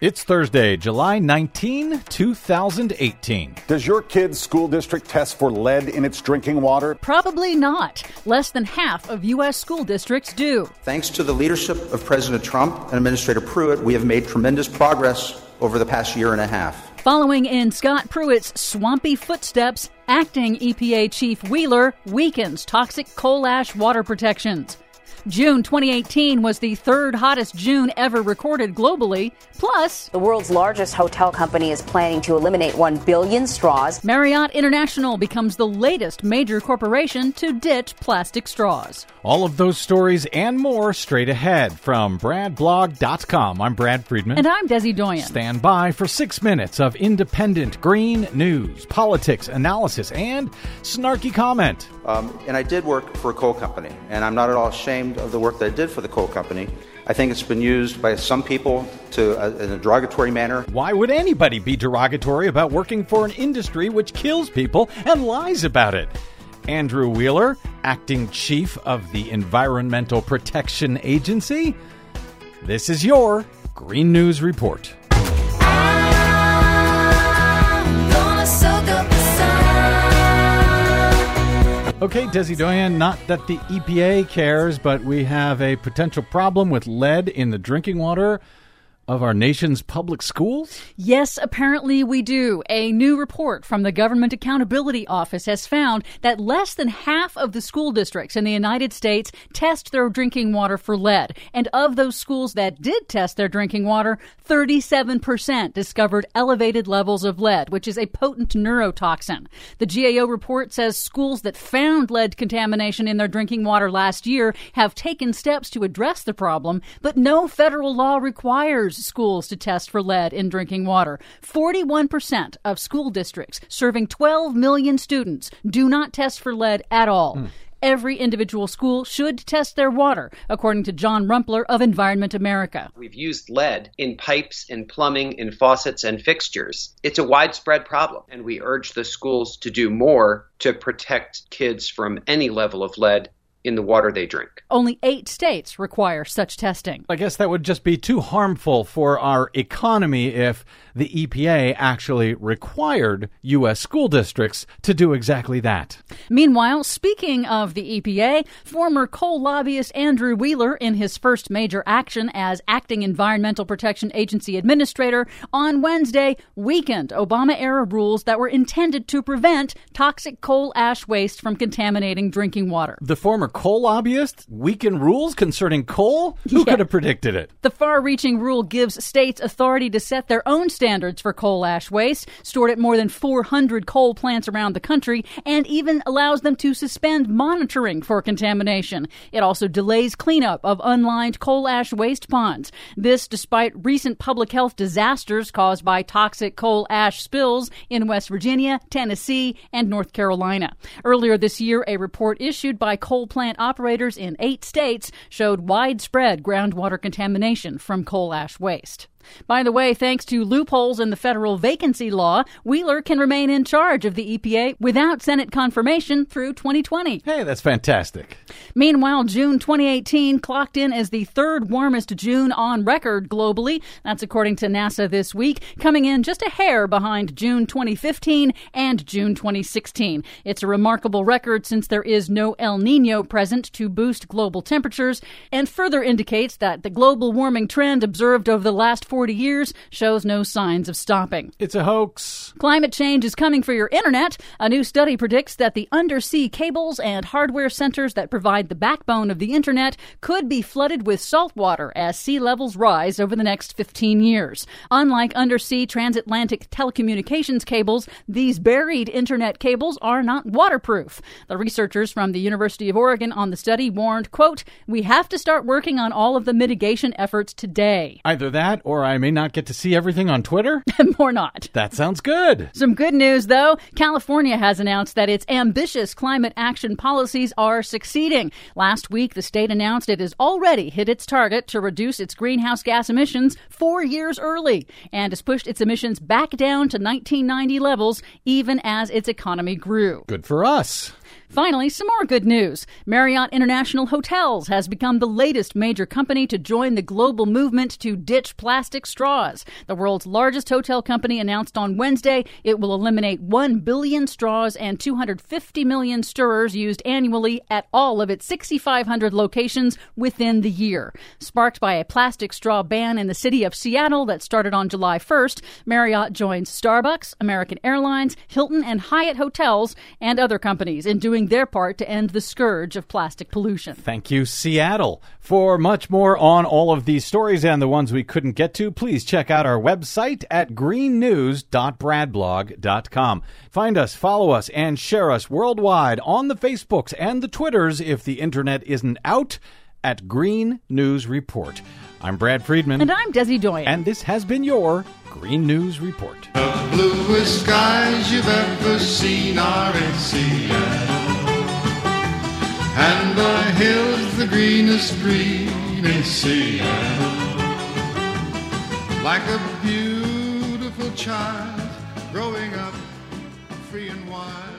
[0.00, 3.56] It's Thursday, July 19, 2018.
[3.66, 6.94] Does your kid's school district test for lead in its drinking water?
[6.94, 8.04] Probably not.
[8.24, 9.56] Less than half of U.S.
[9.56, 10.66] school districts do.
[10.84, 15.44] Thanks to the leadership of President Trump and Administrator Pruitt, we have made tremendous progress
[15.60, 17.00] over the past year and a half.
[17.00, 24.04] Following in Scott Pruitt's swampy footsteps, acting EPA Chief Wheeler weakens toxic coal ash water
[24.04, 24.76] protections.
[25.26, 29.32] June 2018 was the third hottest June ever recorded globally.
[29.58, 34.04] Plus, the world's largest hotel company is planning to eliminate 1 billion straws.
[34.04, 39.06] Marriott International becomes the latest major corporation to ditch plastic straws.
[39.24, 43.60] All of those stories and more straight ahead from BradBlog.com.
[43.60, 44.38] I'm Brad Friedman.
[44.38, 45.24] And I'm Desi Doyen.
[45.24, 50.50] Stand by for six minutes of independent green news, politics, analysis, and
[50.82, 51.88] snarky comment.
[52.04, 55.07] Um, and I did work for a coal company, and I'm not at all ashamed
[55.16, 56.68] of the work that I did for the coal company.
[57.06, 60.62] I think it's been used by some people to uh, in a derogatory manner.
[60.72, 65.64] Why would anybody be derogatory about working for an industry which kills people and lies
[65.64, 66.08] about it?
[66.68, 71.74] Andrew Wheeler, acting chief of the Environmental Protection Agency.
[72.62, 74.94] This is your Green News Report.
[82.00, 86.86] Okay, Desi Doyen, not that the EPA cares, but we have a potential problem with
[86.86, 88.40] lead in the drinking water
[89.08, 90.82] of our nation's public schools?
[90.96, 92.62] Yes, apparently we do.
[92.68, 97.52] A new report from the Government Accountability Office has found that less than half of
[97.52, 101.36] the school districts in the United States test their drinking water for lead.
[101.54, 107.40] And of those schools that did test their drinking water, 37% discovered elevated levels of
[107.40, 109.46] lead, which is a potent neurotoxin.
[109.78, 114.54] The GAO report says schools that found lead contamination in their drinking water last year
[114.74, 119.90] have taken steps to address the problem, but no federal law requires schools to test
[119.90, 121.18] for lead in drinking water.
[121.42, 127.36] 41% of school districts serving 12 million students do not test for lead at all.
[127.36, 127.50] Mm.
[127.80, 132.90] Every individual school should test their water, according to John Rumpler of Environment America.
[132.96, 136.92] We've used lead in pipes, in plumbing, in faucets, and fixtures.
[137.04, 141.88] It's a widespread problem, and we urge the schools to do more to protect kids
[141.88, 143.30] from any level of lead
[143.64, 144.62] in the water they drink.
[144.70, 147.04] Only eight states require such testing.
[147.08, 150.64] I guess that would just be too harmful for our economy if
[150.94, 153.80] the EPA actually required U.S.
[153.80, 155.98] school districts to do exactly that.
[156.30, 162.30] Meanwhile, speaking of the EPA, former coal lobbyist Andrew Wheeler, in his first major action
[162.34, 169.08] as acting Environmental Protection Agency administrator, on Wednesday weakened Obama era rules that were intended
[169.08, 172.98] to prevent toxic coal ash waste from contaminating drinking water.
[173.00, 176.38] The former coal lobbyist weaken rules concerning coal?
[176.50, 176.64] Who yeah.
[176.64, 177.50] could have predicted it?
[177.62, 181.90] The far reaching rule gives states authority to set their own standards for coal ash
[181.90, 186.56] waste, stored at more than 400 coal plants around the country, and even allows them
[186.56, 189.08] to suspend monitoring for contamination.
[189.32, 192.72] It also delays cleanup of unlined coal ash waste ponds.
[192.96, 198.80] This despite recent public health disasters caused by toxic coal ash spills in West Virginia,
[198.90, 200.76] Tennessee, and North Carolina.
[201.04, 206.42] Earlier this year, a report issued by coal plant operators in eight states showed widespread
[206.42, 209.06] groundwater contamination from coal ash waste.
[209.46, 213.64] By the way, thanks to loopholes in the federal vacancy law, Wheeler can remain in
[213.64, 217.22] charge of the EPA without Senate confirmation through 2020.
[217.24, 218.36] Hey, that's fantastic.
[218.74, 223.82] Meanwhile, June 2018 clocked in as the third warmest June on record globally.
[224.04, 229.06] That's according to NASA this week, coming in just a hair behind June 2015 and
[229.06, 230.24] June 2016.
[230.44, 235.20] It's a remarkable record since there is no El Nino present to boost global temperatures
[235.52, 240.24] and further indicates that the global warming trend observed over the last 40 years shows
[240.24, 241.52] no signs of stopping.
[241.58, 242.52] It's a hoax.
[242.58, 244.36] Climate change is coming for your internet.
[244.60, 249.30] A new study predicts that the undersea cables and hardware centers that provide the backbone
[249.30, 253.42] of the internet could be flooded with salt water as sea levels rise over the
[253.42, 254.66] next 15 years.
[254.90, 261.22] Unlike undersea transatlantic telecommunications cables, these buried internet cables are not waterproof.
[261.48, 265.38] The researchers from the University of Oregon on the study warned, quote, "We have to
[265.38, 269.52] start working on all of the mitigation efforts today." Either that or I may not
[269.52, 270.82] get to see everything on Twitter?
[271.18, 271.68] or not.
[271.72, 272.70] That sounds good.
[272.72, 273.76] Some good news, though.
[273.96, 278.52] California has announced that its ambitious climate action policies are succeeding.
[278.76, 282.82] Last week, the state announced it has already hit its target to reduce its greenhouse
[282.82, 288.22] gas emissions four years early and has pushed its emissions back down to 1990 levels
[288.44, 290.24] even as its economy grew.
[290.26, 291.12] Good for us.
[291.48, 292.86] Finally, some more good news.
[293.06, 298.16] Marriott International Hotels has become the latest major company to join the global movement to
[298.16, 299.64] ditch plastic straws.
[299.86, 305.00] The world's largest hotel company announced on Wednesday it will eliminate 1 billion straws and
[305.00, 311.14] 250 million stirrers used annually at all of its 6,500 locations within the year.
[311.40, 315.18] Sparked by a plastic straw ban in the city of Seattle that started on July
[315.18, 321.48] 1st, Marriott joins Starbucks, American Airlines, Hilton, and Hyatt Hotels and other companies in doing
[321.48, 323.94] their part to end the scourge of plastic pollution.
[323.94, 325.22] Thank you, Seattle.
[325.38, 328.90] For much more on all of these stories and the ones we couldn't get to,
[328.90, 333.42] please check out our website at greennews.bradblog.com.
[333.70, 338.24] Find us, follow us, and share us worldwide on the Facebooks and the Twitters if
[338.24, 339.60] the internet isn't out
[340.02, 341.80] at Green News Report.
[342.20, 343.00] I'm Brad Friedman.
[343.00, 343.86] And I'm Desi Doyen.
[343.86, 346.48] And this has been your Green News Report.
[346.54, 351.17] The bluest skies you've ever seen are in Seattle.
[353.00, 357.28] And the hills the greenest green in Seattle.
[359.22, 361.80] Like a beautiful child
[362.32, 362.94] growing up
[363.90, 364.77] free and wild.